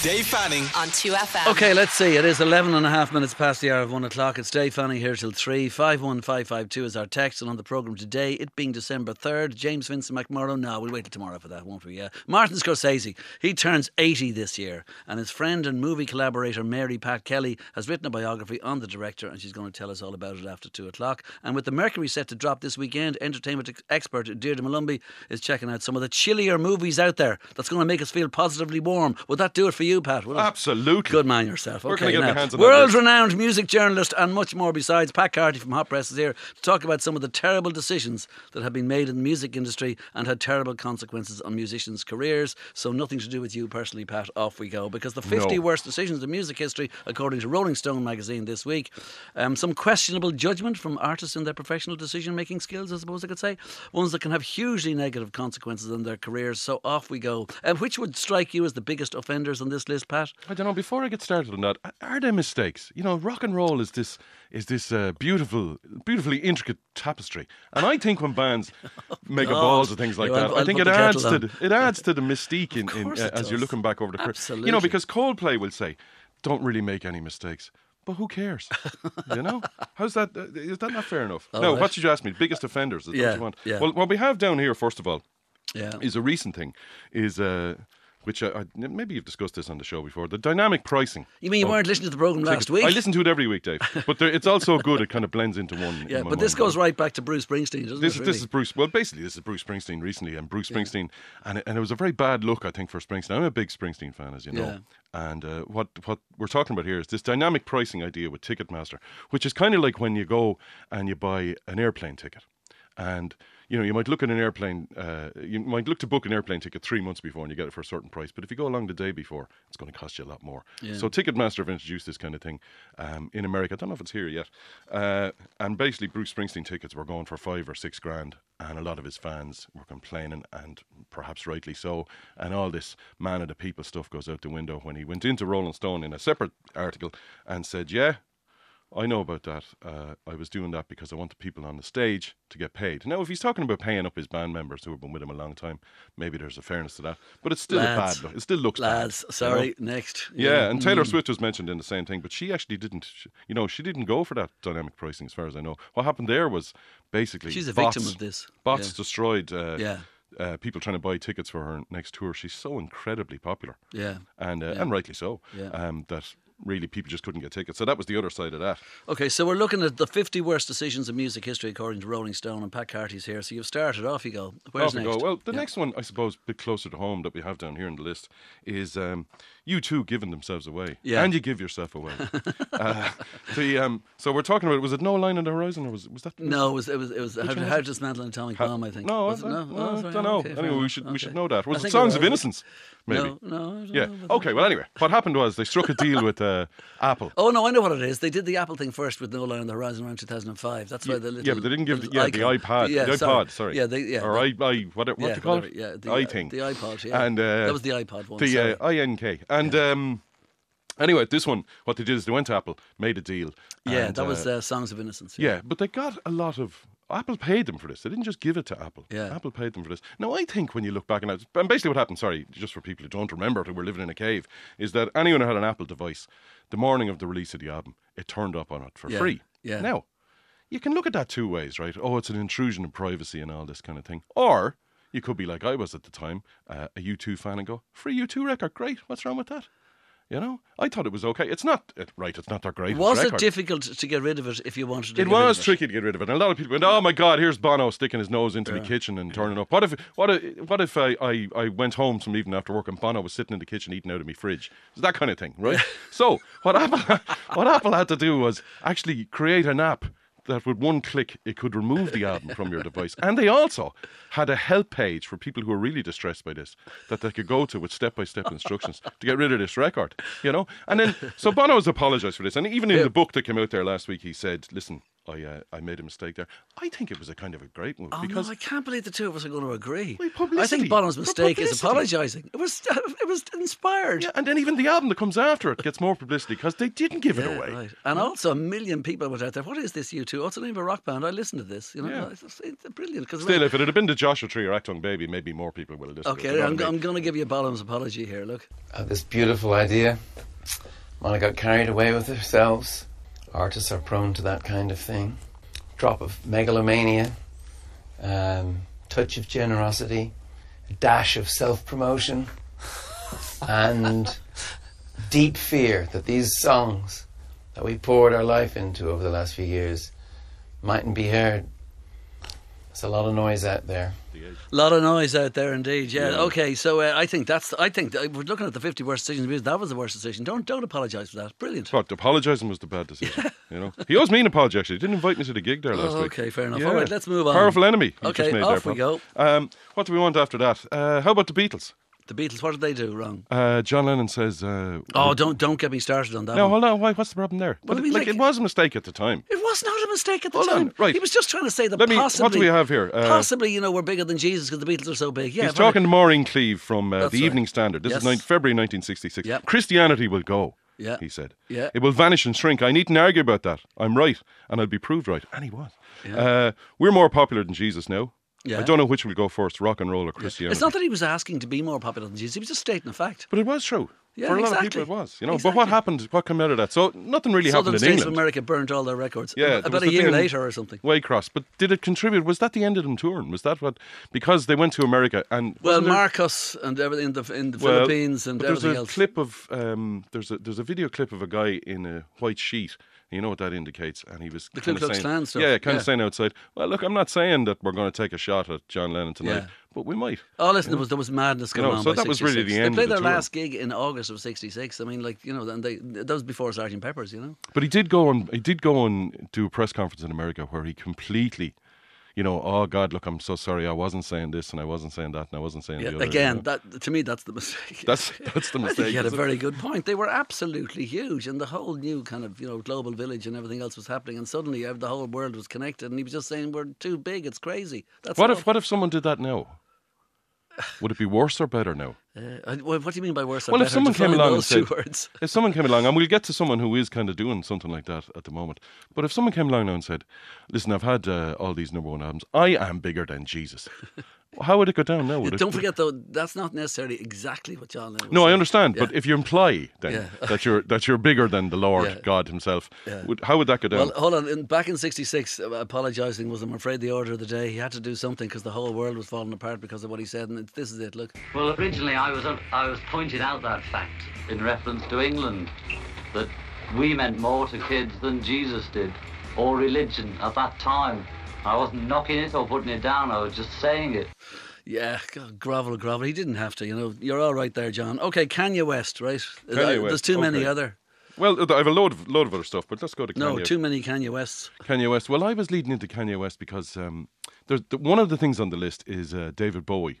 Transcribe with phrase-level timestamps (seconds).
[0.00, 0.62] Dave Fanning.
[0.76, 1.50] on 2FM.
[1.50, 2.14] Okay, let's see.
[2.16, 4.38] It is 11 and a half minutes past the hour of 1 o'clock.
[4.38, 5.68] It's Dave Fanning here till 3.
[5.68, 7.42] 51552 is our text.
[7.42, 10.56] And on the programme today, it being December 3rd, James Vincent McMorrow.
[10.56, 11.96] No, we'll wait till tomorrow for that, won't we?
[11.96, 12.10] Yeah.
[12.28, 13.16] Martin Scorsese.
[13.40, 14.84] He turns 80 this year.
[15.08, 18.86] And his friend and movie collaborator, Mary Pat Kelly, has written a biography on the
[18.86, 19.26] director.
[19.26, 21.24] And she's going to tell us all about it after 2 o'clock.
[21.42, 25.68] And with the Mercury set to drop this weekend, entertainment expert Deirdre Malumbi is checking
[25.68, 28.78] out some of the chillier movies out there that's going to make us feel positively
[28.78, 29.16] warm.
[29.26, 30.26] Would that do it for you, Pat?
[30.26, 30.40] Would it?
[30.40, 31.10] Absolutely.
[31.10, 31.84] Good man yourself.
[31.84, 34.34] Where okay, can I get my now, hands on that world renowned music journalist and
[34.34, 35.10] much more besides.
[35.12, 38.28] Pat Carty from Hot Press is here to talk about some of the terrible decisions
[38.52, 42.54] that have been made in the music industry and had terrible consequences on musicians' careers.
[42.74, 44.28] So nothing to do with you personally, Pat.
[44.36, 45.62] Off we go because the 50 No.
[45.62, 48.90] worst decisions in music history, according to Rolling Stone magazine this week.
[49.34, 53.26] Um, some questionable judgment from artists in their professional decision making skills, I suppose I
[53.28, 53.56] could say.
[53.92, 56.60] Ones that can have hugely negative consequences on their careers.
[56.60, 57.46] So off we go.
[57.64, 60.32] Um, which would strike you as the biggest offenders on this list, Pat?
[60.48, 60.72] I don't know.
[60.72, 62.90] Before I get started on that, are there mistakes?
[62.94, 64.16] You know, rock and roll is this
[64.50, 65.76] is this uh, beautiful,
[66.06, 68.72] beautifully intricate tapestry, and I think when bands
[69.28, 71.50] make a balls of things like Yeah, that, I'll- I think it adds to the,
[71.60, 74.64] it adds to the mystique in, in uh, as you're looking back over the career.
[74.66, 75.96] You know, because Coldplay will say,
[76.42, 77.70] "Don't really make any mistakes."
[78.06, 78.68] But who cares?
[79.36, 79.60] you know,
[79.94, 80.30] how's that?
[80.34, 81.46] Uh, is that not fair enough?
[81.52, 81.60] no.
[81.72, 81.80] right.
[81.80, 82.32] What did you ask me?
[82.38, 83.06] Biggest offenders?
[83.06, 83.56] Is Yeah, what you want?
[83.66, 83.80] yeah.
[83.80, 85.20] Well, what we have down here, first of all,
[85.74, 85.92] Yeah.
[86.00, 86.72] is a recent thing,
[87.12, 87.74] is uh,
[88.28, 90.28] which I, I, maybe you've discussed this on the show before.
[90.28, 91.24] The dynamic pricing.
[91.40, 92.84] You mean you weren't listening to the program last week?
[92.84, 93.80] I listen to it every week, Dave.
[94.06, 95.00] But there, it's also good.
[95.00, 95.88] It kind of blends into one.
[96.08, 96.94] Yeah, in but this mind, goes right?
[96.94, 98.20] back to Bruce Springsteen, doesn't This it?
[98.20, 98.76] is this is Bruce.
[98.76, 101.08] Well, basically, this is Bruce Springsteen recently, and Bruce Springsteen,
[101.46, 103.30] and it, and it was a very bad look, I think, for Springsteen.
[103.36, 104.78] I'm a big Springsteen fan, as you know.
[105.14, 105.28] Yeah.
[105.30, 108.98] And uh, what what we're talking about here is this dynamic pricing idea with Ticketmaster,
[109.30, 110.58] which is kind of like when you go
[110.90, 112.42] and you buy an airplane ticket,
[112.98, 113.34] and
[113.68, 116.32] you know you might look at an airplane, uh, you might look to book an
[116.32, 118.32] airplane ticket three months before, and you get it for a certain price.
[118.32, 120.42] But if you go along the day before, it's going to cost you a lot
[120.42, 120.64] more.
[120.94, 122.60] So Ticketmaster have introduced this kind of thing
[122.96, 123.74] um, in America.
[123.74, 124.48] I don't know if it's here yet.
[124.90, 128.82] Uh, and basically, Bruce Springsteen tickets were going for five or six grand, and a
[128.82, 130.80] lot of his fans were complaining, and
[131.10, 132.06] perhaps rightly so.
[132.36, 135.24] And all this man of the people stuff goes out the window when he went
[135.24, 137.12] into Rolling Stone in a separate article
[137.46, 138.16] and said, "Yeah."
[138.96, 139.64] I know about that.
[139.84, 142.72] Uh, I was doing that because I want the people on the stage to get
[142.72, 143.06] paid.
[143.06, 145.28] Now, if he's talking about paying up his band members who have been with him
[145.30, 145.78] a long time,
[146.16, 147.18] maybe there's a fairness to that.
[147.42, 148.18] But it's still Lads.
[148.20, 148.36] a bad look.
[148.36, 149.28] It still looks Lads, bad.
[149.28, 149.92] you sorry, know?
[149.92, 150.30] next.
[150.34, 151.08] Yeah, and Taylor Mm.
[151.10, 153.06] Swift was mentioned in the same thing, but she actually didn't.
[153.46, 155.76] You know, she didn't go for that dynamic pricing, as far as I know.
[155.94, 156.72] What happened there was
[157.10, 158.46] basically She's a bots, victim of this.
[158.64, 158.96] Bots Yeah.
[158.96, 159.52] destroyed.
[159.52, 159.98] Uh, Yeah.
[160.38, 162.32] Uh, people trying to buy tickets for her next tour.
[162.34, 164.18] She's so incredibly popular, Yeah.
[164.38, 164.82] and uh, Yeah.
[164.82, 165.40] and rightly so.
[165.56, 165.68] Yeah.
[165.70, 166.34] Um, that
[166.64, 167.78] really people just couldn't get tickets.
[167.78, 168.78] So that was the other side of that.
[169.08, 172.34] Okay, so we're looking at the 50 worst decisions in music history according to Rolling
[172.34, 173.42] Stone, and Pat Carty's here.
[173.42, 174.04] So you've started.
[174.04, 174.54] Off you go.
[174.72, 175.16] Where's Off we next?
[175.16, 175.22] go.
[175.22, 175.58] Well, the Yeah.
[175.58, 177.96] next one, I suppose, a bit closer to home that we have down here in
[177.96, 178.28] the list
[178.64, 179.26] is um,
[179.68, 181.22] U2 giving themselves away, Yeah.
[181.22, 182.12] and you give yourself away.
[182.72, 183.10] uh,
[183.56, 186.08] the um, so we're talking about was it no line on the horizon or was
[186.08, 188.28] was that No, it was it was it was how, to, how to dismantle an
[188.30, 188.82] atomic bomb.
[188.84, 189.06] I think.
[189.06, 189.44] No, I, it?
[189.44, 190.38] I, Oh, I don't know.
[190.38, 191.66] okay, anyway, we should we should know that.
[191.66, 192.24] Was it Songs of.
[192.24, 192.64] Innocence?
[193.06, 193.22] Maybe.
[193.22, 193.56] No, no.
[193.56, 194.06] I don't Yeah.
[194.06, 194.52] know, Okay.
[194.52, 196.66] Well, anyway, what happened was they struck a deal with uh,
[197.00, 197.32] Apple.
[197.38, 198.18] Oh no, I know what it is.
[198.18, 200.88] They did the Apple thing first with No Line on the Horizon around 2005.
[200.90, 203.12] That's why the little yeah, but they didn't give the, yeah, the iPad, Yeah, the
[203.12, 203.50] iPod.
[203.50, 203.76] Sorry.
[203.76, 205.74] Yeah, they, yeah, or they- I, I what, what yeah, do you call whatever, it?
[205.76, 206.48] Yeah, the, i uh, thing.
[206.50, 207.02] the iPod.
[207.04, 208.38] Yeah, And uh, that was the iPod one.
[208.40, 209.42] the uh, INK.
[209.58, 210.22] And um,
[210.98, 213.50] anyway, this one, what they did is they went to Apple, made a deal.
[213.84, 215.38] yeah, and, that was uh, uh, Songs of Innocence.
[215.38, 216.86] yeah, but they got a lot of.
[217.10, 218.02] Apple paid them for this.
[218.02, 219.06] They didn't just give it to Apple.
[219.10, 219.34] Yeah.
[219.34, 220.02] Apple paid them for this.
[220.18, 222.74] Now, I think when you look back on it, and basically what happened, sorry, just
[222.74, 224.46] for people who don't remember who were living in a cave,
[224.76, 226.26] is that anyone who had an Apple device,
[226.68, 229.18] the morning of the release of the album, it turned up on it for Yeah,
[229.20, 229.40] free.
[229.62, 229.80] yeah.
[229.80, 230.04] Now,
[230.68, 231.96] you can look at that two ways, right?
[231.98, 234.22] Oh, it's an intrusion of privacy and all this kind of thing.
[234.36, 234.76] Or
[235.12, 237.82] you could be like I was at the time, uh, a U2 fan, and go,
[237.92, 238.98] free U2 record, great.
[239.08, 239.68] What's wrong with that?
[240.30, 241.48] You know, I thought it was okay.
[241.48, 242.36] It's not it, right.
[242.36, 243.32] It's not their greatest Was record.
[243.32, 245.22] Was it difficult to get rid of it if you wanted to?
[245.22, 246.28] It was tricky to get rid of it.
[246.28, 248.72] And a lot of people went, "Oh my God, here's Bono sticking his nose into
[248.72, 251.94] the kitchen and turning up." What if, what if, what if I, I, I went
[251.94, 254.26] home some evening after work and Bono was sitting in the kitchen eating out of
[254.26, 254.70] my fridge?
[254.92, 255.78] It's that kind of thing, right?
[256.10, 257.20] so what Apple,
[257.54, 260.04] what Apple had to do was actually create an app
[260.48, 263.14] that with one click it could remove the album from your device.
[263.22, 263.94] And they also
[264.30, 266.76] had a help page for people who are really distressed by this
[267.08, 269.76] that they could go to with step by step instructions to get rid of this
[269.76, 270.14] record.
[270.42, 270.66] You know?
[270.88, 272.56] And then so Bono has apologised for this.
[272.56, 275.42] And even in the book that came out there last week, he said, Listen, I
[275.44, 276.46] uh, I made a mistake there.
[276.80, 278.84] I think it was a kind of a great move Oh because no, I can't
[278.84, 280.16] believe the two of us are going to agree.
[280.18, 282.50] Well, I think Bono's mistake is apologising.
[282.52, 284.22] It was it was inspired.
[284.24, 286.88] yeah, and then even the album that comes after it gets more publicity because they
[286.88, 287.70] didn't give it Yeah, away.
[287.70, 287.90] right.
[288.04, 289.62] And also a million people went out there.
[289.62, 290.42] What is this U2?
[290.42, 291.24] What's the name of a rock band?
[291.26, 291.94] I listened to this.
[291.94, 292.28] You know, Yeah.
[292.30, 293.26] it's, it's brilliant.
[293.26, 295.96] Because Still, if it had been the Joshua Tree or Achtung Baby, maybe more people
[295.96, 296.38] would have listened.
[296.38, 296.88] to it, okay, but I'm.
[296.94, 298.44] I'm going to give you Bono's apology here.
[298.46, 300.18] Look, had this beautiful idea.
[301.20, 303.04] Mona got carried away with themselves.
[303.54, 305.38] Artists are prone to that kind of thing.
[305.96, 307.32] Drop of megalomania,
[308.22, 310.32] um, touch of generosity,
[310.90, 312.46] a dash of self promotion,
[313.68, 314.38] and
[315.30, 317.26] deep fear that these songs
[317.74, 320.12] that we poured our life into over the last few years
[320.82, 321.66] mightn't be heard.
[322.88, 324.14] There's a lot of noise out there.
[324.44, 326.12] A lot of noise out there indeed.
[326.12, 326.30] Yeah.
[326.30, 326.40] Yeah.
[326.42, 327.72] Okay, so uh, I think that's.
[327.78, 329.62] I think that, we're looking at the 50 worst decisions.
[329.62, 330.44] That was the worst decision.
[330.44, 331.58] Don't don't apologise for that.
[331.58, 331.90] Brilliant.
[331.90, 333.44] But apologising was the bad decision.
[333.70, 334.78] You know, he owes me an apology.
[334.78, 336.38] Actually, he didn't invite me to the gig there last Oh, week.
[336.38, 336.82] okay, fair enough.
[336.86, 337.52] All right, let's move on.
[337.52, 338.14] Powerful enemy.
[338.24, 339.20] Okay, just made off there, we go.
[339.36, 340.86] Um, what do we want after that?
[340.90, 341.92] Uh, how about the Beatles?
[342.28, 342.62] The Beatles.
[342.62, 343.44] What did they do wrong?
[343.50, 344.62] Uh, John Lennon says.
[344.62, 346.56] Uh, Oh, don't don't get me started on that.
[346.56, 346.82] no, one.
[346.82, 347.00] hold on.
[347.00, 347.12] Why?
[347.14, 347.78] What's the problem there?
[347.84, 349.44] Well, I mean, like, like- it was a mistake at the time.
[349.50, 350.78] It was not a mistake at the Hold time.
[350.88, 351.14] on, right.
[351.14, 352.16] He was just trying to say that Let me.
[352.16, 352.44] possibly.
[352.44, 353.10] What do we have here?
[353.14, 355.54] Uh, possibly, you know, we're bigger than Jesus because the Beatles are so big.
[355.54, 357.34] Yeah, He's talking to Maureen Cleave from uh, the right.
[357.34, 358.02] Evening Standard.
[358.02, 358.18] This Yes.
[358.22, 359.46] is nine, February 1966.
[359.48, 359.64] Yep.
[359.66, 360.74] Christianity will go.
[360.98, 361.16] Yeah.
[361.20, 361.54] He said.
[361.68, 361.90] Yeah.
[361.94, 362.82] It will vanish and shrink.
[362.82, 363.80] I needn't argue about that.
[363.96, 364.38] I'm right,
[364.68, 365.44] and I'll be proved right.
[365.52, 365.92] And he was.
[366.26, 366.36] Yeah.
[366.36, 368.32] Uh, we're more popular than Jesus now.
[368.64, 368.80] Yeah.
[368.80, 370.72] I don't know which will go first, rock and roll or Christianity.
[370.72, 372.54] It's not that he was asking to be more popular than Jesus.
[372.54, 373.46] He was just stating a fact.
[373.50, 374.10] but it was true.
[374.34, 375.36] Yeah, For a lot of people, it was.
[375.40, 375.58] You know.
[375.60, 376.28] But what happened?
[376.30, 376.92] What came out of that?
[376.92, 378.28] So nothing really Southern happened in States England.
[378.28, 379.52] of America burnt all their records.
[379.56, 381.00] Yeah, about a year later or something.
[381.00, 381.50] Waycross.
[381.52, 382.44] But did it contribute?
[382.44, 383.50] Was that the end of them touring?
[383.50, 383.98] Was that what?
[384.30, 387.94] Because they went to America and Well, Marcos and everything in the, in the Well,
[388.06, 389.14] Philippines and there's everything a else.
[389.14, 392.60] clip of um, there's a there's a video clip of a guy in a white
[392.60, 392.96] sheet.
[393.30, 395.60] You know what that indicates, and he was The Ku kinda Klux saying, Klan stuff,
[395.62, 395.98] Yeah, kind yeah.
[395.98, 396.54] of saying outside.
[396.74, 399.34] Well, look, I'm not saying that we're going to take a shot at John Lennon
[399.34, 399.66] tonight, Yeah.
[399.94, 400.38] but we might.
[400.58, 402.04] Oh, listen, there was there was madness You going know, on.
[402.04, 402.72] so that was really 66.
[402.72, 403.30] the They end of played the their tour.
[403.34, 405.00] last gig in August of '66.
[405.00, 407.32] I mean, like you know, and they that was before Sergeant Pepper's.
[407.34, 408.48] You know, But he did go on.
[408.50, 411.74] He did go on do a press conference in America where he completely,
[412.38, 413.84] you know, oh God, look, I'm so sorry.
[413.84, 416.16] I wasn't saying this, and I wasn't saying that, and I wasn't saying yeah, the
[416.16, 416.24] other.
[416.26, 416.62] you again, know.
[416.62, 418.04] that to me, that's the mistake.
[418.06, 418.96] That's that's the I mistake.
[418.96, 420.04] think he had a very good point.
[420.04, 423.56] They were absolutely huge, and the whole new kind of you know global village and
[423.56, 426.32] everything else was happening, and suddenly uh, the whole world was connected, and he was
[426.32, 428.06] just saying we're too big, it's crazy.
[428.22, 429.66] That's What if what if someone did that now?
[431.00, 432.16] Would it be worse or better now?
[432.36, 433.68] Uh, what do you mean by worse?
[433.68, 435.28] or Well, if someone came along and said- words.
[435.42, 437.90] If someone came along, and we'll get to someone who is kind of doing something
[437.90, 438.78] like that at the moment,
[439.14, 440.24] but if someone came along now and said,
[440.72, 442.44] "Listen, I've had uh, all these number one albums.
[442.54, 443.88] I am bigger than Jesus,"
[444.60, 445.40] how would it go down now?
[445.40, 448.28] Would Don't forget though, that's not necessarily exactly what John Lennon.
[448.28, 449.04] Was No, I understand, Yeah.
[449.06, 450.28] but if you imply then Yeah.
[450.48, 452.16] that you're that you're bigger than the Lord Yeah.
[452.22, 453.24] God Himself, Yeah.
[453.26, 453.98] would, how would that go down?
[454.00, 454.48] Well, hold on.
[454.48, 457.70] In, back in '66, uh, apologising was, I'm afraid, the order of the day.
[457.70, 460.18] He had to do something because the whole world was falling apart because of what
[460.18, 461.14] he said, and it, this is it.
[461.14, 465.70] Look, Well, originally I was I was pointing out that fact in reference to England
[466.34, 466.48] that
[466.96, 469.12] we meant more to kids than Jesus did,
[469.56, 471.24] or religion at that time.
[471.68, 473.30] I wasn't knocking it or putting it down.
[473.30, 474.28] I was just saying it.
[474.84, 476.26] yeah, God, grovel, grovel.
[476.26, 477.14] He didn't have to, you know.
[477.20, 478.18] You're all right there, John.
[478.20, 479.40] Okay, Kanye West, right?
[479.40, 480.66] Kanye There's West, too many okay.
[480.66, 480.96] other.
[481.36, 483.38] well, I have a load of load of other stuff, but let's go to Kanye.
[483.38, 484.70] No, too many Kanye Wests.
[484.82, 485.28] Kanye West.
[485.28, 487.28] Well, I was leading into Kanye West because um,
[487.66, 490.20] there's the, one of the things on the list is uh, David Bowie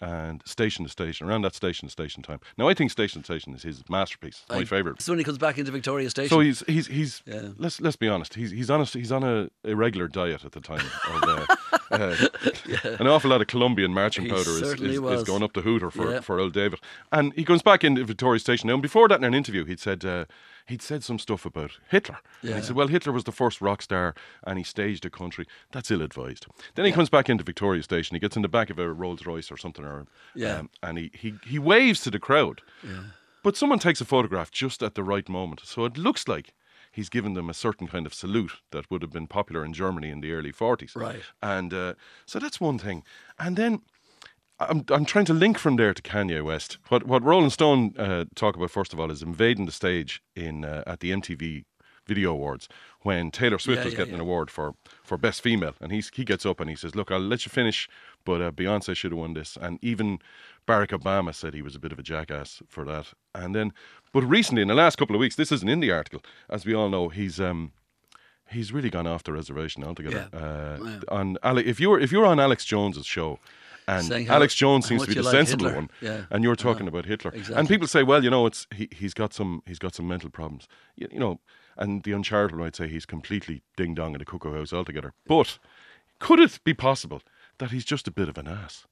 [0.00, 1.26] and Station to Station.
[1.28, 2.40] Around that Station to Station time.
[2.58, 5.00] Now, I think Station to Station is his masterpiece, my I- favorite.
[5.00, 6.28] So when he comes back into Victoria Station.
[6.30, 7.48] So he's he's he's Yeah.
[7.56, 8.34] let's let's be honest.
[8.34, 10.84] He's he's on a, he's on a irregular diet at the time.
[11.08, 11.46] Of, uh,
[11.90, 15.62] uh, An awful lot of Colombian marching He powder is, is, is going up the
[15.62, 16.20] hooter for Yeah.
[16.20, 16.80] for old David.
[17.12, 18.74] And he comes back into Victoria Station now.
[18.74, 20.24] And before that, in an interview, he'd said uh,
[20.66, 22.18] he'd said some stuff about Hitler.
[22.42, 22.56] And Yeah.
[22.56, 25.46] he said, well, Hitler was the first rock star, and he staged a country.
[25.72, 26.46] That's ill advised.
[26.74, 28.14] Then he comes back into Victoria Station.
[28.14, 30.58] He gets in the back of a Rolls Royce or something, or Yeah.
[30.58, 32.62] um, and he, he he waves to the crowd.
[32.82, 33.04] Yeah.
[33.42, 35.60] But someone takes a photograph just at the right moment.
[35.64, 36.52] So it looks like
[36.90, 40.10] he's given them a certain kind of salute that would have been popular in Germany
[40.10, 40.96] in the early 40s.
[40.96, 41.22] Right.
[41.42, 41.94] And uh,
[42.24, 43.04] so that's one thing.
[43.38, 43.82] And then
[44.58, 46.78] I'm, I'm trying to link from there to Kanye West.
[46.88, 50.64] What, what Rolling Stone uh, talk about, first of all, is invading the stage in
[50.64, 51.64] uh, at the MTV
[52.06, 52.68] Video Awards
[53.02, 54.20] when Taylor Swift Yeah, was yeah, getting yeah.
[54.20, 55.74] an award for, for Best Female.
[55.80, 57.88] And he's, he gets up and he says, Look, I'll let you finish,
[58.24, 59.58] but uh, Beyonce should have won this.
[59.60, 60.20] And even
[60.66, 63.08] Barack Obama said he was a bit of a jackass for that.
[63.34, 63.72] And then,
[64.12, 66.74] but recently, in the last couple of weeks, this isn't in the article, as we
[66.74, 67.38] all know, he's.
[67.40, 67.72] Um,
[68.48, 70.28] He's really gone off the reservation altogether.
[70.32, 71.00] Uh.
[71.12, 73.40] On Ale- if you're if you're on Alex Jones's show,
[73.88, 75.80] And Saying how- Alex Jones seems to be the like sensible Hitler.
[75.80, 76.24] one, Yeah.
[76.30, 76.90] and you're talking know.
[76.90, 77.30] about Hitler.
[77.32, 77.56] Exactly.
[77.56, 80.30] And people say, well, you know, it's he, he's got some he's got some mental
[80.30, 80.66] problems,
[80.96, 81.38] you, you know.
[81.78, 85.12] And the uncharitable might say he's completely ding dong in the cuckoo house altogether.
[85.26, 85.58] But
[86.18, 87.20] could it be possible
[87.58, 88.86] that he's just a bit of an ass?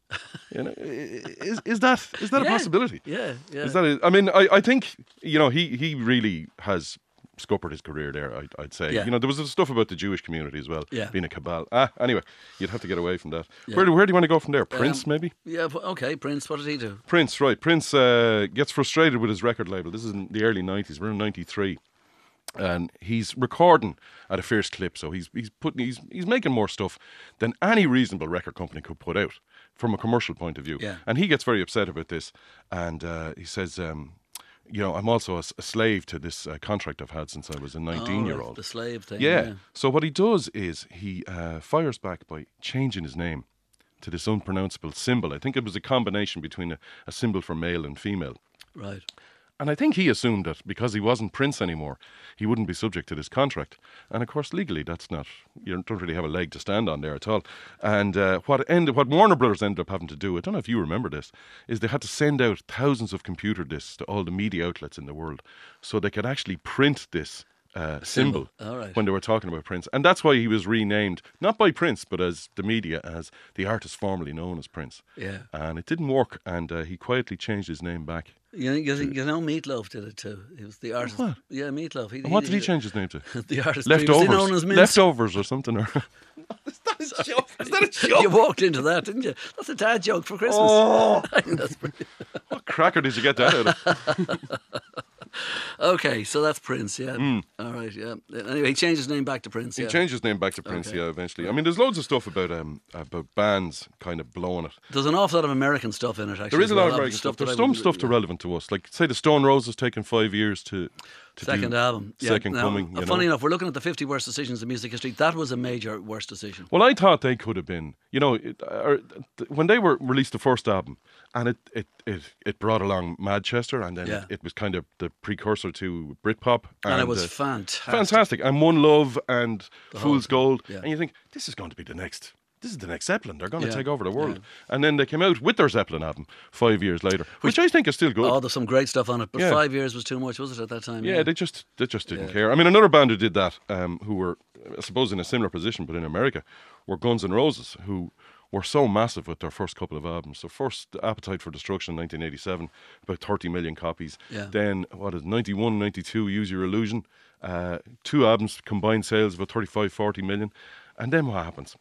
[0.54, 3.00] You know, is is that is that a possibility?
[3.04, 3.64] Yeah, yeah.
[3.64, 3.84] Is that?
[3.84, 6.98] A, I mean, I, I think you know he he really has
[7.38, 8.36] scuppered his career there.
[8.36, 8.92] I'd, I'd say.
[8.92, 9.04] Yeah.
[9.04, 11.10] You know, there was stuff about the Jewish community as well, Yeah.
[11.10, 11.66] being a cabal.
[11.72, 12.20] Ah, anyway,
[12.58, 13.46] you'd have to get away from that.
[13.66, 13.76] Yeah.
[13.76, 14.64] Where do where do you want to go from there?
[14.64, 15.32] Prince, Um, maybe.
[15.44, 16.98] yeah, okay, Prince, what did he do?
[17.06, 17.60] Prince, right?
[17.60, 19.90] Prince uh, gets frustrated with his record label.
[19.90, 21.00] This is in the early '90s.
[21.00, 21.78] We're in '93.
[22.56, 23.96] And he's recording
[24.30, 27.00] at a fierce clip, so he's he's putting he's he's making more stuff
[27.40, 29.40] than any reasonable record company could put out
[29.74, 30.78] from a commercial point of view.
[30.80, 30.96] Yeah.
[31.04, 32.32] And he gets very upset about this,
[32.70, 34.12] and uh, he says, um,
[34.70, 37.74] "You know, I'm also a slave to this uh, contract I've had since I was
[37.74, 39.20] a 19 Oh, year old." The slave thing.
[39.20, 39.54] Yeah.
[39.72, 43.44] So what he does is he uh, fires back by changing his name
[44.00, 45.32] to this unpronounceable symbol.
[45.32, 48.36] I think it was a combination between a, a symbol for male and female.
[48.74, 49.02] Right.
[49.64, 51.98] And I think he assumed that because he wasn't Prince anymore,
[52.36, 53.78] he wouldn't be subject to this contract.
[54.10, 55.26] And of course, legally, that's not
[55.64, 57.42] you don't really have a leg to stand on there at all.
[57.80, 60.58] And uh, what ended, what Warner Brothers ended up having to do, I don't know
[60.58, 61.32] if you remember this,
[61.66, 64.98] is they had to send out thousands of computer discs to all the media outlets
[64.98, 65.40] in the world,
[65.80, 67.46] so they could actually print this.
[67.74, 68.94] Uh, symbol, right.
[68.94, 72.04] when they were talking about Prince, and that's why he was renamed not by Prince,
[72.04, 75.02] but as the media as the artist formerly known as Prince.
[75.16, 75.38] Yeah.
[75.52, 78.34] And it didn't work, and uh, he quietly changed his name back.
[78.56, 80.40] You know, you, you know Meatloaf did it too.
[80.58, 81.18] He was the artist.
[81.18, 81.36] What?
[81.50, 82.10] Yeah, Meatloaf.
[82.12, 83.20] He, And what did he change his name to?
[83.48, 84.28] The artist Leftovers.
[84.28, 84.76] known as Mince.
[84.78, 85.76] Leftovers or something.
[85.76, 85.88] Or
[86.66, 87.48] is that a joke?
[87.60, 88.22] Is that a joke?
[88.22, 89.34] You walked into that, didn't you?
[89.56, 90.58] That's a dad joke for Christmas.
[90.60, 91.76] Oh, I think that's
[92.48, 95.00] what cracker did you get that out of?
[95.80, 97.40] Okay, so that's Prince, yeah.
[97.58, 98.14] All right, yeah.
[98.34, 99.76] Anyway, he changed his name back to Prince.
[99.76, 99.88] He yeah.
[99.88, 100.98] changed his name back to Prince, Okay.
[100.98, 101.48] yeah, eventually.
[101.48, 104.72] I mean, there's loads of stuff about um about bands kind of blowing it.
[104.90, 106.32] There's an awful lot of American stuff in it.
[106.32, 106.88] Actually, There is a lot well.
[106.88, 107.36] of American stuff.
[107.36, 108.70] There's some stuff to relevant to us.
[108.70, 110.88] Like, say, the Stone Roses taken five years to
[111.36, 112.28] Second album, yeah.
[112.28, 112.96] Second Now, Coming.
[112.96, 113.32] uh, You funny know?
[113.32, 115.10] enough, we're looking at the 50 worst decisions in music history.
[115.12, 116.66] That was a major worst decision.
[116.70, 120.32] Well, I thought they could have been, you know, it, th- when they were released
[120.32, 120.96] the first album,
[121.34, 124.24] and it it, it, it brought along Manchester, and then Yeah.
[124.24, 127.92] it, it was kind of the precursor to Britpop, And, it was uh, fantastic.
[127.92, 130.78] fantastic, and One Love and whole Fool's Gold, yeah.
[130.82, 132.32] and you think this is going to be the next.
[132.64, 133.36] This is the next Zeppelin.
[133.36, 134.40] They're going to Yeah, take over the world.
[134.70, 137.86] And then they came out with their Zeppelin album five years later, which, I think
[137.86, 138.24] is still good.
[138.24, 139.50] Oh, there's some great stuff on it, but Yeah.
[139.50, 141.04] five years was too much, was it, at that time?
[141.04, 142.50] Yeah, they just they just didn't care.
[142.50, 144.38] I mean, another band who did that, um, who were
[144.78, 146.42] I suppose in a similar position, but in America,
[146.86, 148.12] were Guns N' Roses, who
[148.50, 150.38] were so massive with their first couple of albums.
[150.38, 152.70] So first, Appetite for Destruction, 1987,
[153.02, 154.16] about 30 million copies.
[154.30, 154.46] Yeah.
[154.50, 157.04] Then what is 91, 92, Use Your Illusion,
[157.42, 160.50] uh, two albums combined sales of about 35, 40 million.
[160.96, 161.76] And then what happens?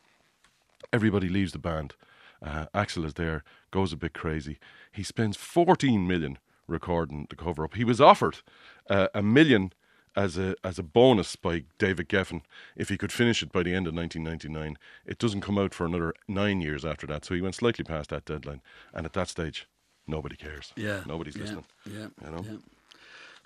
[0.92, 1.96] Everybody leaves the band.
[2.42, 4.60] Uh, Axl is there, goes a bit crazy.
[4.92, 6.38] He spends 14 million
[6.68, 7.76] recording the cover up.
[7.76, 8.40] He was offered
[8.90, 9.72] uh, a million
[10.16, 12.42] as a as a bonus by David Geffen
[12.76, 14.78] if he could finish it by the end of 1999.
[15.06, 18.10] It doesn't come out for another nine years after that, so he went slightly past
[18.10, 18.62] that deadline.
[18.94, 19.68] And at that stage,
[20.08, 20.74] nobody cares.
[20.76, 21.02] Yeah.
[21.08, 21.66] nobody's yeah, listening.
[21.86, 22.08] Yeah.
[22.24, 22.46] You know?
[22.48, 22.58] yeah.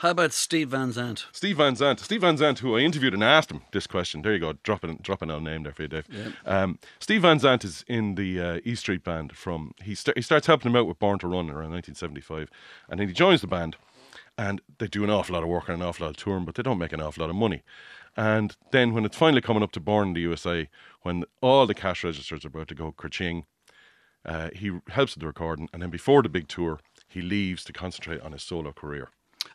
[0.02, 1.26] How about Steve Van Zandt?
[1.32, 2.02] Steve Van Zandt.
[2.02, 4.22] Steve Van Zandt, who I interviewed and asked him this question.
[4.22, 6.08] There you go, dropping dropping our name there for you, Dave.
[6.46, 10.22] Um, Steve Van Zandt is in the uh, E Street Band from he sta- he
[10.22, 12.52] starts helping him out with Born to Run around 1975,
[12.90, 13.76] and then he joins the band,
[14.38, 16.54] and they do an awful lot of work and an awful lot of touring, but
[16.54, 17.64] they don't make an awful lot of money.
[18.16, 20.70] And then when it's finally coming up to Born in the USA,
[21.02, 23.46] when all the cash registers are about to go kerching,
[24.24, 27.74] uh, he helps with the recording, and then before the big tour, he leaves to
[27.74, 29.10] concentrate on his solo career.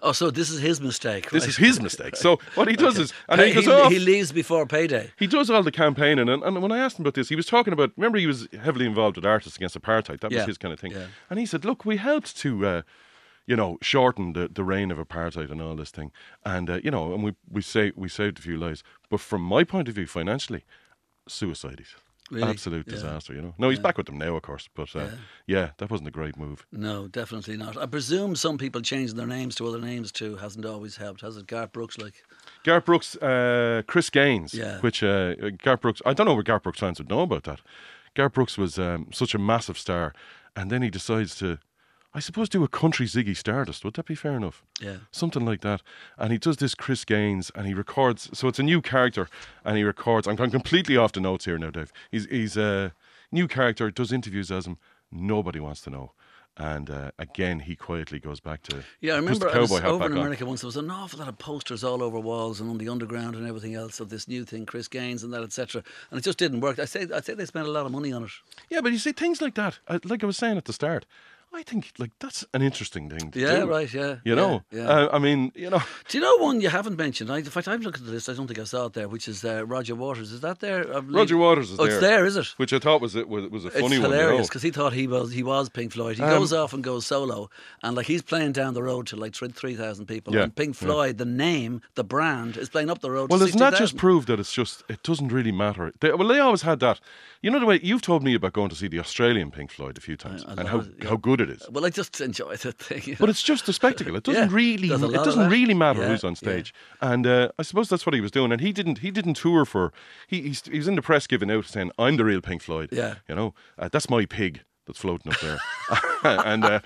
[0.05, 1.31] Oh, so this is his mistake.
[1.31, 1.49] This right?
[1.51, 2.17] is his mistake.
[2.17, 3.93] So what he does is, and Pay- he goes he, off.
[3.93, 5.11] he leaves before payday.
[5.17, 7.47] He does all the campaigning, and, and when I asked him about this, he was
[7.47, 7.93] talking about.
[7.97, 10.21] Remember, he was heavily involved with artists against apartheid.
[10.21, 10.39] That Yeah.
[10.39, 10.93] was his kind of thing.
[10.93, 11.07] Yeah.
[11.31, 12.83] And he said, "Look, we helped to, uh,
[13.47, 16.11] you know, shorten the, the reign of apartheid and all this thing,
[16.45, 18.83] and uh, you know, and we we say we saved a few lives.
[19.09, 20.65] But from my point of view, financially,
[21.29, 21.85] suicide.
[22.31, 22.49] Really?
[22.49, 22.95] Absolute Yeah.
[22.95, 23.55] disaster, you know.
[23.59, 25.11] No, he's back with them now, of course, but uh, Yeah.
[25.47, 25.71] yeah.
[25.79, 26.64] that wasn't a great move.
[26.73, 27.76] No, definitely not.
[27.76, 31.37] I presume some people changing their names to other names too hasn't always helped, has
[31.37, 31.47] it?
[31.47, 32.14] Garth Brooks, like
[32.64, 34.79] Garth Brooks, uh, Chris Gaines, Yeah.
[34.81, 37.61] which uh, Garth Brooks, I don't know what Garth Brooks fans would know about that.
[38.14, 40.14] Garth Brooks was um, such a massive star,
[40.57, 41.59] and then he decides to,
[42.14, 43.85] I suppose, do a country Ziggy Stardust.
[43.85, 44.62] Would that be fair enough?
[44.81, 45.83] yeah, Something like that.
[46.19, 48.28] And he does this Chris Gaines, and he records.
[48.38, 49.28] So it's a new character,
[49.64, 50.26] and he records.
[50.28, 51.92] I'm going completely off the notes here now, Dave.
[52.11, 52.92] He's he's a
[53.31, 53.90] new character.
[53.90, 54.76] Does interviews as him.
[55.11, 56.12] Nobody wants to know.
[56.59, 60.12] And uh, again, he quietly goes back to Yeah, I remember I was over in
[60.12, 60.19] on.
[60.19, 60.61] America once.
[60.61, 63.47] There was an awful lot of posters all over walls and on the underground and
[63.49, 65.83] everything else of this new thing, Chris Gaines and that, etc.
[66.11, 66.78] And it just didn't work.
[66.78, 68.31] I say, I say they spent a lot of money on it.
[68.69, 69.78] Yeah, but you see things like that.
[69.88, 71.07] uh, Like I was saying at the start,
[71.55, 73.67] I think like that's an interesting thing to Yeah, do.
[73.67, 73.93] right.
[73.93, 74.89] Yeah, You know, Yeah.
[74.89, 77.31] Uh, I mean, you know, Do you know one you haven't mentioned?
[77.31, 78.29] I, in fact, I'm looking at the list.
[78.29, 79.09] I don't think I saw it there.
[79.09, 80.33] Which is uh, Roger Waters.
[80.33, 80.93] Is that there?
[80.95, 81.93] I Roger Waters is oh, there.
[81.95, 82.47] it's there, is it?
[82.57, 84.11] which I thought was it was, was a It's funny one.
[84.11, 84.49] you hilarious know.
[84.49, 86.17] because he thought he was he was Pink Floyd.
[86.17, 87.51] He Um, goes off and goes solo,
[87.83, 90.35] and like he's playing down the road to like three thousand people.
[90.35, 90.87] Yeah, And Pink yeah.
[90.87, 93.31] Floyd, the name, the brand, is playing up the road.
[93.31, 93.99] Well, doesn't that just 60,000.
[93.99, 95.93] prove that it's just it doesn't really matter?
[96.01, 96.99] They, well, they always had that.
[97.43, 99.99] You know the way you've told me about going to see the Australian Pink Floyd
[99.99, 101.09] a few times I and how, it, yeah.
[101.09, 101.69] how good it is.
[101.71, 103.03] Well, I just enjoy the thing.
[103.05, 104.17] you But it's just a spectacle.
[104.17, 104.89] It doesn't Yeah, really.
[104.89, 106.37] It doesn't really matter Yeah, who's on yeah.
[106.37, 106.75] stage.
[107.01, 108.53] And uh, I suppose that's what he was doing.
[108.53, 108.99] And he didn't.
[108.99, 109.93] He didn't tour for.
[110.27, 112.89] He he's, he was in the press giving out saying, "I'm the real Pink Floyd."
[112.93, 113.17] Yeah.
[113.29, 115.59] You know, uh, that's my pig that's floating up there.
[116.25, 116.81] and uh,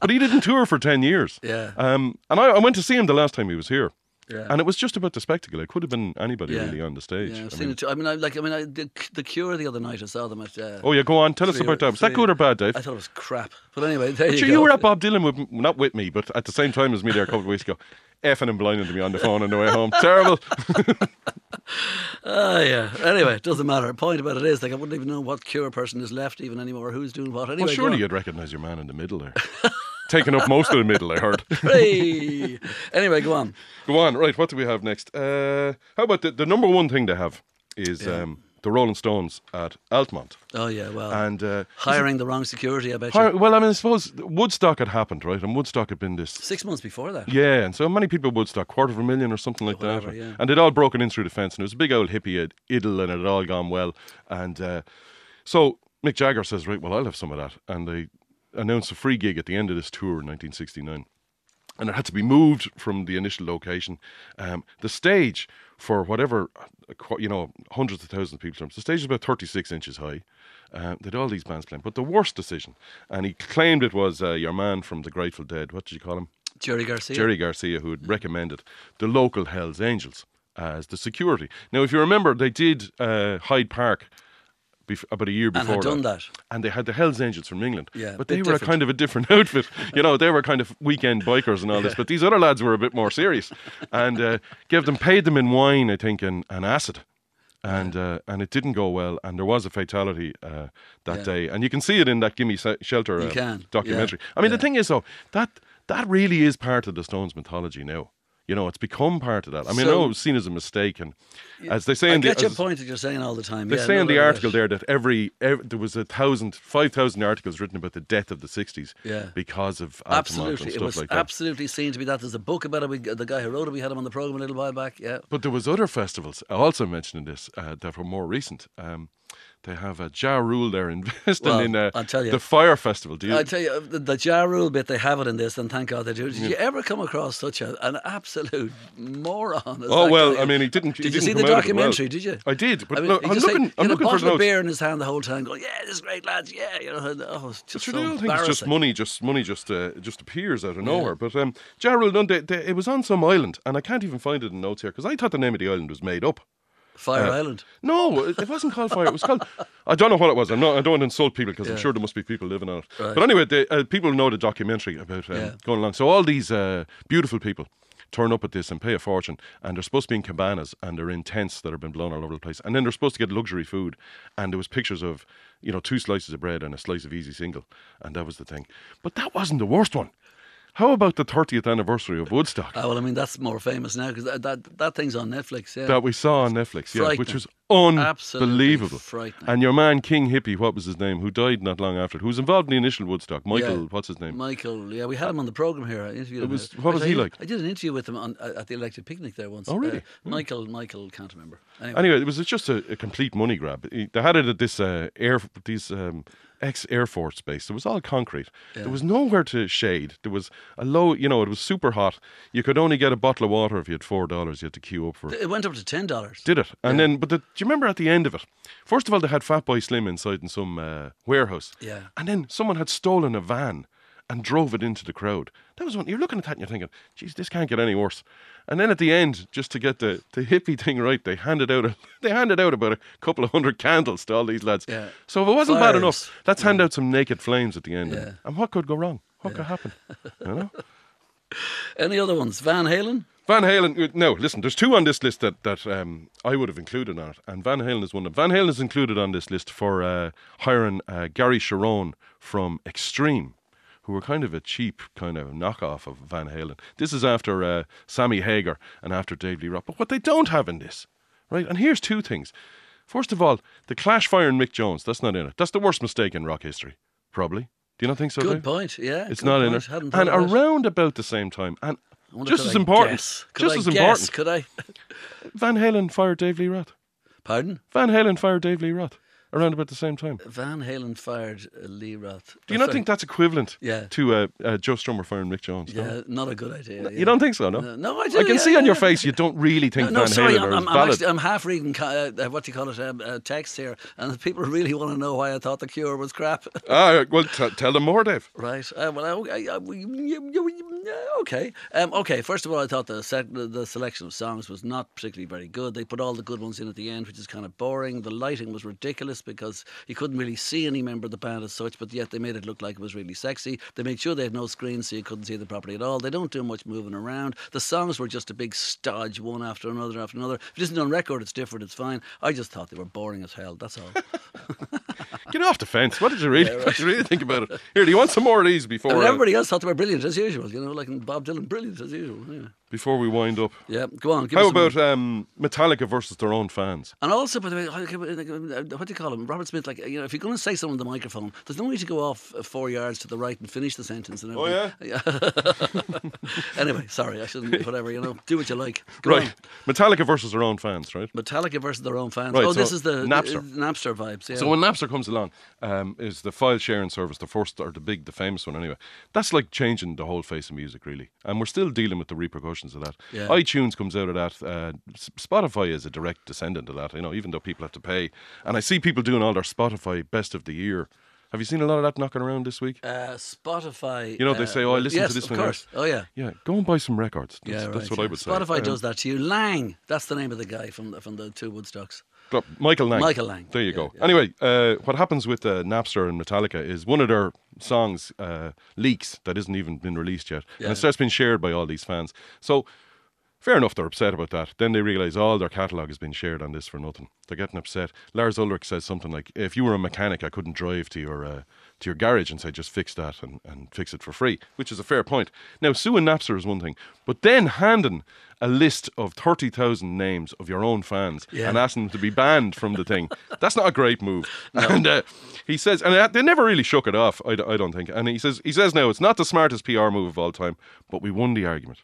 [0.00, 1.38] but he didn't tour for ten years.
[1.42, 1.72] Yeah.
[1.76, 3.92] Um, and I, I went to see him the last time he was here.
[4.30, 4.46] Yeah.
[4.50, 5.58] And it was just about the spectacle.
[5.60, 6.64] It could have been anybody Yeah.
[6.66, 7.30] really on the stage.
[7.30, 7.88] Yeah, I've I seen mean- it too.
[7.88, 10.02] I mean, I, like, I mean, I, the, the Cure the other night.
[10.02, 10.58] I saw them at.
[10.58, 11.34] Uh, Oh yeah, go on.
[11.34, 11.90] Tell us about that.
[11.92, 12.76] Was that good or bad, Dave?
[12.76, 13.52] I thought it was crap.
[13.74, 14.52] But anyway, there But you sure, go.
[14.52, 17.02] you were at Bob Dylan with not with me, but at the same time as
[17.02, 17.78] me there a couple of weeks ago,
[18.22, 19.90] effing and blinding to me on the phone on the way home.
[20.00, 20.38] Terrible.
[22.24, 22.90] Ah, yeah.
[23.04, 23.92] Anyway, it doesn't matter.
[23.94, 26.58] Point about it is, like, I wouldn't even know what Cure person is left even
[26.60, 26.90] anymore.
[26.92, 27.48] Who's doing what?
[27.50, 29.34] Anyway, well, surely you'd recognise your man in the middle there,
[30.08, 31.12] taking up most of the middle.
[31.12, 31.42] I heard.
[31.62, 32.58] Hey!
[32.92, 33.54] anyway, go on.
[33.86, 34.16] go on.
[34.16, 34.36] Right.
[34.36, 35.14] What do we have next?
[35.14, 37.42] Uh, how about the, the number one thing they have
[37.76, 42.44] is um, the Rolling Stones at Altamont, Oh yeah, well, and uh, hiring the wrong
[42.44, 42.92] security.
[42.92, 43.36] I bet you.
[43.38, 45.40] well, I mean, I suppose Woodstock had happened, right?
[45.42, 47.28] And Woodstock had been this Six months before that.
[47.32, 50.10] Yeah, and so many people at Woodstock, quarter of a million or something like Whatever,
[50.10, 50.16] that.
[50.16, 50.32] yeah.
[50.40, 52.36] And they'd all broken in through the fence, and it was a big old hippie
[52.42, 53.94] id- idyll, and it had all gone well.
[54.28, 54.82] And uh,
[55.44, 57.52] so Mick Jagger says, Right, well, I'll have some of that.
[57.68, 58.08] And they
[58.54, 61.04] announced a free gig at the end of this tour in 1969.
[61.80, 63.98] And it had to be moved from the initial location.
[64.36, 69.00] Um, the stage for whatever, uh, you know, hundreds of thousands of people, the stage
[69.00, 70.22] is about 36 inches high.
[70.72, 71.82] Uh, had all these bands playing.
[71.82, 72.74] But the worst decision,
[73.08, 75.72] and he claimed it was uh, your man from the Grateful Dead.
[75.72, 76.28] What did you call him?
[76.58, 77.16] Jerry Garcia.
[77.16, 78.62] Jerry Garcia, who had recommended
[78.98, 80.26] the local Hells Angels
[80.56, 81.48] as the security.
[81.72, 84.06] Now, if you remember, they did uh, Hyde Park
[84.88, 86.22] bef- about a year And before had done that.
[86.50, 87.90] and they had the Hells Angels from England.
[87.94, 89.68] Yeah, but they were a kind of a different outfit.
[89.94, 91.94] You know, they were kind of weekend bikers and all this.
[91.94, 93.52] But these other lads were a bit more serious,
[93.92, 96.98] and uh, gave them paid them in wine, I think, and, and acid.
[97.64, 100.68] And uh, and it didn't go well, and there was a fatality uh,
[101.04, 101.24] that Yeah.
[101.24, 104.18] day, and you can see it in that "Gimme Shelter" uh, documentary.
[104.20, 104.56] yeah, I mean, yeah.
[104.56, 105.02] the thing is, though,
[105.32, 105.50] that
[105.88, 108.10] that really is part of the Stones mythology now.
[108.48, 109.68] You know, it's become part of that.
[109.68, 111.12] I mean, I know it was seen as a mistake, and
[111.68, 113.42] as they say I in the get your as- point that you're saying all the
[113.42, 113.68] time.
[113.68, 116.54] they yeah, say no in the article there that every, every there was a thousand,
[116.54, 119.26] five thousand articles written about the death of the '60s Yeah.
[119.34, 121.18] because of Absolutely, and it was like that.
[121.18, 122.20] absolutely seen to be that.
[122.20, 122.88] There's a book about it.
[122.88, 124.72] We, the guy who wrote it, we had him on the program a little while
[124.72, 124.98] back.
[124.98, 128.66] Yeah, But there was other festivals also mentioning this uh, that were more recent.
[128.78, 129.10] Um,
[129.64, 132.30] they have a Ja Rule there investing Well, in uh, I'll tell you.
[132.30, 133.16] the Fyre Festival.
[133.16, 133.36] Do you?
[133.36, 135.88] I tell you, the, the Ja Rule bit, they have it in this, and thank
[135.90, 136.30] God they do.
[136.30, 139.82] Did you ever come across such a, an absolute moron?
[139.88, 140.42] oh well, guy?
[140.42, 140.96] I mean, he didn't.
[140.96, 141.54] he Did you didn't see the it well.
[141.60, 142.08] documentary?
[142.08, 142.38] Did you?
[142.46, 143.64] I did, but I mean, look, I'm just looking.
[143.64, 144.38] Like, I'm looking a for bottle the of notes.
[144.38, 146.52] beer in his hand the whole time, going, "Yeah, this is great, lads.
[146.52, 149.90] Yeah, you know." Oh, it's just so thing is just money, just money, just uh,
[150.00, 151.14] just appears out of nowhere.
[151.14, 154.04] But um, Ja Rule, no, they, they, it was on some island, and I can't
[154.04, 156.02] even find it in notes here because I thought the name of the island was
[156.02, 156.40] made up.
[156.98, 157.64] Fire uh, Island.
[157.82, 159.06] No, it it wasn't called fire.
[159.06, 159.46] It was called.
[159.86, 160.50] I don't know what it was.
[160.50, 160.76] I'm not.
[160.76, 162.78] I don't want to insult people because I'm sure there must be people living on
[162.78, 162.84] it.
[162.98, 163.14] Right.
[163.14, 165.52] But anyway, the, uh, people know the documentary about um, Yeah.
[165.64, 165.92] going along.
[165.94, 167.66] So all these uh, beautiful people
[168.10, 170.74] turn up at this and pay a fortune, and they're supposed to be in cabanas
[170.82, 172.92] and they're in tents that have been blown all over the place, and then they're
[172.92, 173.96] supposed to get luxury food,
[174.36, 175.26] and there was pictures of
[175.60, 177.64] you know two slices of bread and a slice of easy single,
[178.00, 178.66] and that was the thing.
[179.02, 180.10] But that wasn't the worst one.
[180.74, 182.72] How about the 30th anniversary of Woodstock?
[182.74, 185.74] Ah, well, I mean, that's more famous now because that, that that thing's on Netflix.
[185.76, 189.00] Yeah, that we saw on Netflix, yeah, which was unbelievable.
[189.46, 192.20] And your man King Hippie, what was his name, who died not long after it,
[192.20, 193.86] who was involved in the initial Woodstock, Michael, Yeah.
[193.90, 194.36] what's his name?
[194.36, 196.02] Michael, yeah, we had him on the program here.
[196.04, 196.50] I interviewed him.
[196.50, 197.34] was- uh, what was he I- like?
[197.40, 199.68] I did an interview with him on, at the Electric Picnic there once.
[199.68, 199.98] Oh, really?
[199.98, 201.60] Uh, Michael, Michael, can't remember.
[201.80, 203.88] Anyway, Anyway, it was just a, a complete money grab.
[203.90, 206.24] They had it at this uh, air, these um,
[206.60, 207.70] ex Air Force base.
[207.70, 208.48] It was all concrete.
[208.74, 210.14] There was nowhere to shade.
[210.22, 212.18] There was a low, you know, it was super hot.
[212.52, 214.60] You could only get a bottle of water if you had four dollars.
[214.62, 215.32] You had to queue up for.
[215.32, 215.40] it.
[215.42, 216.42] it went up to ten dollars.
[216.44, 216.72] Did it?
[216.82, 218.44] And then, but the, do you remember at the end of it?
[218.84, 221.72] First of all, they had Fatboy Slim inside in some uh, warehouse.
[221.80, 222.02] Yeah.
[222.16, 223.84] And then someone had stolen a van
[224.30, 225.50] and drove it into the crowd.
[225.76, 227.96] That was one you're looking at that and you're thinking, geez, this can't get any
[227.96, 228.22] worse.
[228.68, 231.72] And then at the end, just to get the, the hippie thing right, they handed
[231.72, 234.86] out a, they handed out about a couple of hundred candles to all these lads.
[234.88, 235.08] Yeah.
[235.26, 238.12] So if it wasn't bad enough, let's hand out some naked flames at the end.
[238.12, 238.32] Yeah.
[238.44, 239.18] And what could go wrong?
[239.40, 239.90] What could happen?
[240.40, 240.70] You know?
[241.96, 242.60] Any other ones?
[242.60, 243.24] Van Halen?
[243.48, 243.98] Van Halen.
[243.98, 244.60] uh, No, listen.
[244.60, 247.64] There's two on this list that that um, I would have included on it, and
[247.64, 248.50] Van Halen is one of them.
[248.50, 250.30] Van Halen is included on this list for uh,
[250.60, 253.54] hiring uh, Gary Cherone from Extreme,
[254.02, 256.78] who were kind of a cheap kind of knockoff of Van Halen.
[256.98, 259.86] This is after uh, Sammy Hagar and after Dave Lee Roth.
[259.86, 261.06] But what they don't have in this,
[261.50, 261.66] right?
[261.66, 262.52] And here's two things.
[263.06, 265.02] First of all, the Clash Fire firing Mick Jones.
[265.04, 265.54] That's not in it.
[265.56, 266.96] That's the worst mistake in rock history,
[267.32, 267.68] probably.
[267.98, 268.42] Do you not think so?
[268.42, 268.62] Good Dave?
[268.62, 268.98] point.
[268.98, 269.26] Yeah.
[269.30, 269.88] It's not in point.
[269.90, 270.14] it.
[270.14, 271.96] And around about the same time, and
[272.44, 273.44] just as I important, guess?
[273.52, 274.28] Could just I as guess?
[274.28, 274.66] important, Could I?
[275.54, 276.92] Van Halen fired Dave Lee Roth.
[277.44, 277.80] Pardon?
[277.92, 279.18] Van Halen fired Dave Lee Roth
[279.50, 280.38] around about the same time.
[280.44, 282.58] Van Halen fired uh, Lee Roth.
[282.66, 284.04] Do you not think that's equivalent Yeah.
[284.10, 285.94] to uh, uh, Joe Strummer firing Mick Jones?
[285.94, 286.02] no?
[286.04, 287.04] Yeah, not a good idea.
[287.04, 287.08] yeah.
[287.08, 287.80] You don't think so, no?
[287.80, 288.40] No, no, I do.
[288.40, 290.52] I can yeah, see on your face you don't really think No, no, Van sorry,
[290.52, 293.22] Halen I'm, are I'm, actually, I'm half reading uh, what do you call it, um,
[293.24, 296.30] uh, text here, and people really want to know why I thought the Cure was
[296.30, 296.66] crap.
[296.90, 298.50] ah, well, t- tell them more, Dave.
[298.54, 298.84] right?
[298.94, 301.72] Uh, well, I, I, I, you- you- yeah, okay.
[301.92, 302.42] Um, okay.
[302.42, 305.68] First of all, I thought the, set, the selection of songs was not particularly very
[305.68, 305.94] good.
[305.94, 308.22] They put all the good ones in at the end, which is kind of boring.
[308.22, 311.72] The lighting was ridiculous because you couldn't really see any member of the band as
[311.72, 313.78] such, but yet they made it look like it was really sexy.
[313.94, 316.18] They made sure they had no screens so you couldn't see them properly at all.
[316.18, 317.56] They don't do much moving around.
[317.72, 320.54] The songs were just a big stodge, one after another after another.
[320.54, 321.82] If it isn't on record, it's different.
[321.82, 322.22] It's fine.
[322.42, 323.74] I just thought they were boring as hell.
[323.74, 324.10] That's all.
[325.52, 326.20] Get off the fence.
[326.20, 327.80] What did you really, what did you really think about it?
[327.94, 329.86] Here, do you want some more of these before, mean, uh, everybody else thought they
[329.86, 330.70] were brilliant as usual.
[330.70, 332.54] You know, like Bob Dylan, brilliant as usual.
[332.54, 333.72] Yeah, before we wind up?
[333.88, 334.06] yeah.
[334.20, 334.46] go on.
[334.46, 337.14] Give How us about um, Metallica versus their own fans?
[337.22, 339.46] And also, by the way, what do you call him?
[339.46, 341.78] Robert Smith, like, you know, if you're going to say something on the microphone, there's
[341.78, 344.42] no need to go off uh, four yards to the right and finish the sentence.
[344.42, 344.90] And Oh, yeah?
[346.76, 349.04] anyway, sorry, I shouldn't, whatever, you know, do what you like.
[349.22, 349.42] Go Right,
[349.86, 349.94] on.
[349.94, 351.30] Metallica versus their own fans, right?
[351.34, 352.54] Metallica versus their own fans.
[352.54, 353.60] Right, oh, so this is the Napster.
[353.74, 354.56] Napster vibes, yeah.
[354.56, 355.50] So when Napster comes along,
[355.82, 358.96] um, is the file sharing service the first or the big, the famous one anyway?
[359.32, 361.30] That's like changing the whole face of music, really.
[361.44, 363.16] And we're still dealing with the repercussions of that.
[363.32, 363.48] Yeah.
[363.48, 364.62] iTunes comes out of that.
[364.62, 367.12] Uh, Spotify is a direct descendant of that.
[367.14, 368.30] You know, even though people have to pay.
[368.64, 371.08] And I see people doing all their Spotify best of the year.
[371.52, 373.00] Have you seen a lot of that knocking around this week?
[373.02, 374.38] uh, Spotify.
[374.38, 375.86] You know, they uh, say, "Oh, I listened to this of one course.
[375.94, 376.24] Oh, yeah.
[376.34, 377.58] Yeah, go and buy some records.
[377.64, 378.24] That's, Yeah, that's right, what yeah.
[378.24, 378.50] I would say.
[378.50, 379.38] Spotify Um, does that to you.
[379.38, 382.22] Lang, that's the name of the guy from the, from the two Woodstocks.
[382.78, 383.20] Michael Lang.
[383.20, 383.66] Michael Lang.
[383.70, 384.12] There you Yeah, go.
[384.14, 384.24] yeah.
[384.24, 388.70] Anyway, uh, what happens with uh, Napster and Metallica is one of their songs uh,
[388.96, 390.86] leaks that isn't even been released yet, Yeah.
[390.88, 392.32] and it starts being shared by all these fans.
[392.60, 392.84] So.
[393.60, 394.74] Fair enough, they're upset about that.
[394.78, 397.28] Then they realise all their catalogue has been shared on this for nothing.
[397.48, 398.12] They're getting upset.
[398.32, 401.44] Lars Ulrich says something like, "If you were a mechanic, I couldn't drive to your
[401.44, 401.62] uh,
[402.00, 404.92] to your garage and say just fix that and, and fix it for free," which
[404.92, 405.50] is a fair point.
[405.80, 406.94] Now, suing Napster is one thing,
[407.26, 408.22] but then handing
[408.60, 411.68] a list of thirty thousand names of your own fans Yeah.
[411.68, 413.28] and asking them to be banned from the thing,
[413.60, 414.48] that's not a great move.
[414.72, 415.22] And uh,
[415.66, 417.42] he says, and uh, they never really shook it off.
[417.44, 418.08] I don't think.
[418.08, 420.76] And he says, he says now it's not the smartest PR move of all time,
[421.10, 421.98] but we won the argument.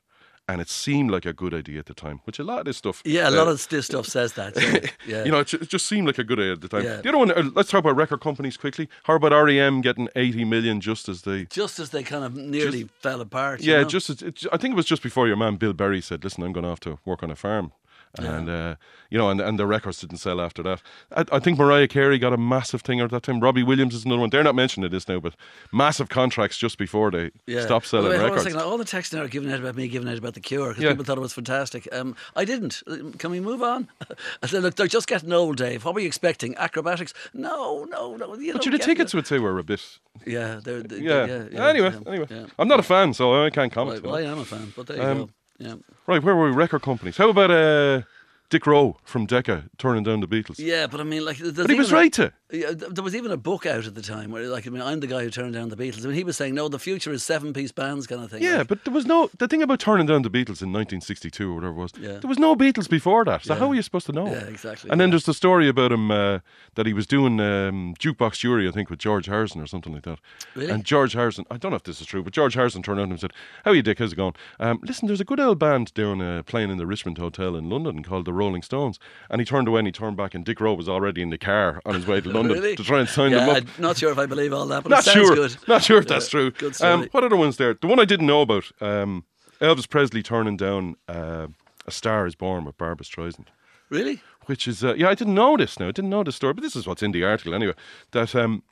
[0.47, 2.77] And it seemed like a good idea at the time, which a lot of this
[2.77, 3.01] stuff.
[3.07, 4.55] Yeah, a uh, lot of this stuff says that.
[4.55, 4.61] so,
[5.07, 5.25] yeah.
[5.25, 6.85] you know, it, it just seemed like a good idea at the time.
[6.85, 7.01] Yeah.
[7.01, 8.91] The other one, uh, let's talk about record companies quickly.
[9.05, 11.47] How about REM getting 80 million just as they.
[11.47, 13.63] just as they kind of nearly fell apart.
[13.63, 13.89] you Yeah, know?
[13.89, 16.43] just as, it, I think it was just before your man Bill Berry said, "Listen,
[16.43, 17.73] I'm going to have to work on a farm,"
[18.19, 18.75] and uh,
[19.11, 20.83] you know, and and the records didn't sell after that.
[21.17, 23.41] I, I think Mariah Carey got a massive thing at that time.
[23.41, 24.31] Robbie Williams is another one.
[24.31, 25.35] They're not mentioning this now, but
[25.73, 27.63] massive contracts just before they Yeah.
[27.63, 28.45] stopped selling Wait, records.
[28.45, 28.61] second.
[28.61, 30.83] All the texts now are giving out about me giving out about the cure because
[30.85, 30.91] Yeah.
[30.91, 31.89] people thought it was fantastic.
[31.93, 32.83] Um, I didn't.
[32.87, 33.89] Uh, Can we move on?
[34.43, 35.85] I said, look, they're just getting old, Dave.
[35.85, 36.57] What were you expecting?
[36.57, 37.15] Acrobatics?
[37.33, 38.35] No, no, no.
[38.37, 39.17] You But you, the tickets it.
[39.17, 39.81] would say were a bit.
[40.27, 41.27] Yeah, they're, they Yeah.
[41.27, 41.69] yeah, yeah.
[41.69, 42.47] anyway, yeah, anyway, yeah.
[42.59, 44.03] I'm not a fan, so I can't comment.
[44.03, 45.31] Right, well, I am a fan, but there you Um, go.
[45.59, 45.75] Yeah.
[46.07, 46.57] Right, where were we?
[46.57, 47.17] Record companies.
[47.17, 48.03] How about uh,
[48.51, 50.59] Dick Rowe from Decca turning down the Beatles?
[50.59, 52.33] Yeah, but I mean, like, But he was a- right to.
[52.53, 55.01] Yeah, there was even a book out at the time where, like, I mean, I'm
[55.01, 56.05] the guy who turned down the Beatles.
[56.05, 58.43] I mean, he was saying, no, the future is seven-piece bands kind of thing.
[58.45, 61.51] Yeah, like, but there was no the thing about turning down the Beatles in 1962
[61.51, 61.93] or whatever it was.
[61.99, 62.19] Yeah.
[62.19, 63.43] There was no Beatles before that.
[63.45, 63.59] So Yeah.
[63.61, 64.27] how are you supposed to know?
[64.27, 66.39] Yeah, exactly, And then there's the story about him uh,
[66.77, 70.05] that he was doing um, jukebox jury, I think, with George Harrison or something like
[70.05, 70.21] that.
[70.55, 70.71] Really?
[70.71, 73.11] And George Harrison, I don't know if this is true, but George Harrison turned around
[73.11, 73.33] and said,
[73.65, 73.99] "How are you, Dick?
[73.99, 74.35] How's it going?
[74.61, 77.69] Um, listen, there's a good old band down uh, playing in the Richmond Hotel in
[77.69, 78.99] London called the Rolling Stones."
[79.31, 81.39] And he turned away and he turned back, and Dick Rowe was already in the
[81.39, 82.77] car on his way to London Really?
[82.77, 83.65] to try and sign yeah, them up.
[83.77, 85.35] I'm not sure if I believe all that, but Not it sounds sure.
[85.37, 85.57] good.
[85.69, 86.51] Not sure if that's true.
[86.51, 86.93] good story.
[86.93, 87.75] Um, what other ones there?
[87.75, 88.71] The one I didn't know about.
[88.81, 89.25] Um,
[89.61, 91.47] Elvis Presley turning down uh,
[91.87, 93.47] "A Star Is Born" with Barbra Streisand,
[93.89, 94.21] Really?
[94.47, 95.89] which is uh, yeah, I didn't know this now.
[95.89, 97.75] I didn't know this story, but this is what's in the article anyway.
[98.11, 98.63] That um,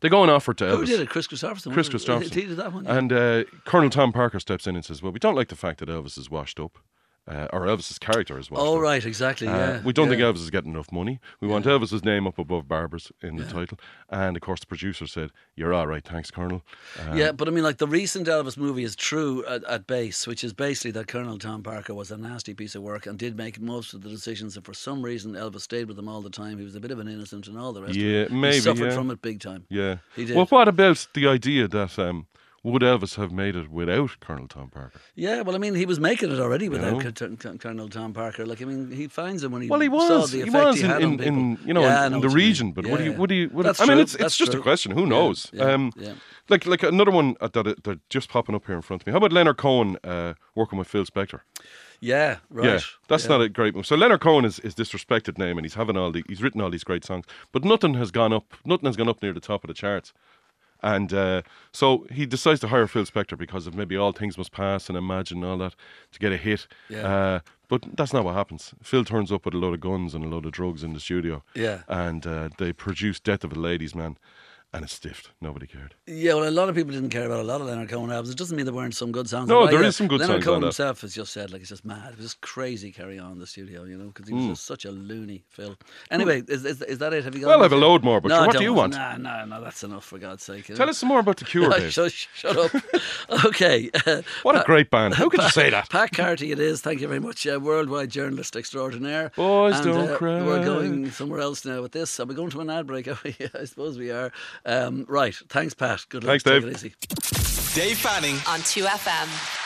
[0.00, 0.76] They go and offer to Elvis.
[0.80, 1.08] Who did it?
[1.08, 1.72] Kris Kristofferson.
[1.72, 1.88] Kris?
[1.88, 2.34] Kristofferson.
[2.34, 2.84] He did that one.
[2.84, 2.96] yeah.
[2.98, 5.78] And uh, Colonel Tom Parker steps in and says, "Well, we don't like the fact
[5.80, 6.78] that Elvis is washed up,
[7.28, 8.60] uh, or Elvis's character as well.
[8.60, 9.46] Oh right, exactly.
[9.46, 10.16] Uh, yeah, we don't yeah.
[10.16, 11.20] think Elvis is getting enough money.
[11.40, 13.78] We want Elvis's name up above Barbra's in the title.
[14.10, 16.62] And of course, the producer said, "You're all right, thanks, Colonel."
[16.98, 20.26] Uh, Yeah, but I mean, like the recent Elvis movie is true at, at base,
[20.26, 23.36] which is basically that Colonel Tom Parker was a nasty piece of work and did
[23.36, 24.56] make most of the decisions.
[24.56, 26.58] And for some reason, Elvis stayed with him all the time.
[26.58, 27.94] He was a bit of an innocent and all the rest.
[27.94, 28.32] Yeah, of it.
[28.32, 28.94] maybe, he suffered yeah.
[28.94, 29.64] from it big time.
[29.68, 29.98] yeah.
[30.16, 30.36] He did.
[30.36, 32.26] Well, what about the idea that um,
[32.64, 35.00] would Elvis have made it without Colonel Tom Parker?
[35.16, 37.10] Yeah, well, I mean, he was making it already without know?
[37.12, 38.46] Col- Col- Colonel Tom Parker.
[38.46, 40.30] Like, I mean, he finds him when he Well, he saw was.
[40.30, 42.20] the He effect was he in, had on in, in you know Yeah, in, in
[42.20, 42.46] the you mean.
[42.46, 42.72] region.
[42.72, 43.06] But yeah, would he?
[43.10, 43.16] yeah.
[43.18, 43.46] Would he?
[43.46, 44.60] Would I mean, it's it's just true.
[44.60, 44.92] a question.
[44.92, 45.50] Who knows?
[45.52, 45.92] yeah, um.
[46.48, 49.12] Like like another one uh, that that just popping up here in front of me.
[49.12, 51.40] How about Leonard Cohen uh, working with Phil Spector?
[52.00, 52.66] Yeah, right.
[52.66, 53.86] Yeah, that's not a great move.
[53.86, 56.68] So Leonard Cohen is, is disrespected name, and he's having all the he's written all
[56.70, 58.54] these great songs, but nothing has gone up.
[58.64, 60.12] Nothing has gone up near the top of the charts.
[60.82, 61.42] And uh,
[61.72, 64.98] so he decides to hire Phil Spector because of maybe all things must pass and
[64.98, 65.74] imagine and all that
[66.12, 66.66] to get a hit.
[66.88, 67.06] Yeah.
[67.06, 68.74] Uh, but that's not what happens.
[68.82, 71.00] Phil turns up with a load of guns and a load of drugs in the
[71.00, 71.42] studio.
[71.54, 71.82] Yeah.
[71.88, 74.18] And uh, they produce Death of a Ladies Man,
[74.74, 75.30] and it's stiffed.
[75.40, 75.94] Nobody cared.
[76.06, 78.30] Yeah, well, a lot of people didn't care about a lot of Leonard Cohen albums.
[78.30, 79.48] It doesn't mean there weren't some good songs.
[79.48, 81.68] No, there is some good Leonard songs Cohen on himself has just said, like, he's
[81.68, 82.12] just mad.
[82.12, 84.64] It was just crazy carry on in the studio, you know, because he was just
[84.64, 85.76] such a loony, Phil.
[86.10, 87.24] Anyway, is, is, is that it?
[87.24, 88.94] Have you got Well, I have a load more, but no, what do you want?
[88.94, 90.66] Nah, nah, no, that's enough, for God's sake.
[90.66, 91.92] Tell us some more about the Cure, Dave.
[91.92, 92.72] shut, shut up.
[93.46, 93.90] okay.
[94.06, 95.14] uh, What a great band!
[95.14, 95.90] How could you say that?
[95.90, 96.80] Pat Carty, it is.
[96.80, 97.46] Thank you very much.
[97.46, 99.32] Uh, worldwide journalist extraordinaire.
[99.36, 100.42] Boys And, don't uh, cry.
[100.42, 102.18] We're going somewhere else now with this.
[102.20, 103.08] Are we going to an ad break?
[103.54, 104.32] I suppose we are.
[104.64, 105.34] Um, right.
[105.48, 106.04] Thanks, Pat.
[106.08, 106.42] Good luck.
[106.42, 106.70] Thanks, Take Dave.
[106.70, 106.94] it easy.
[107.80, 108.36] Dave Fanning.
[108.46, 109.61] on 2FM.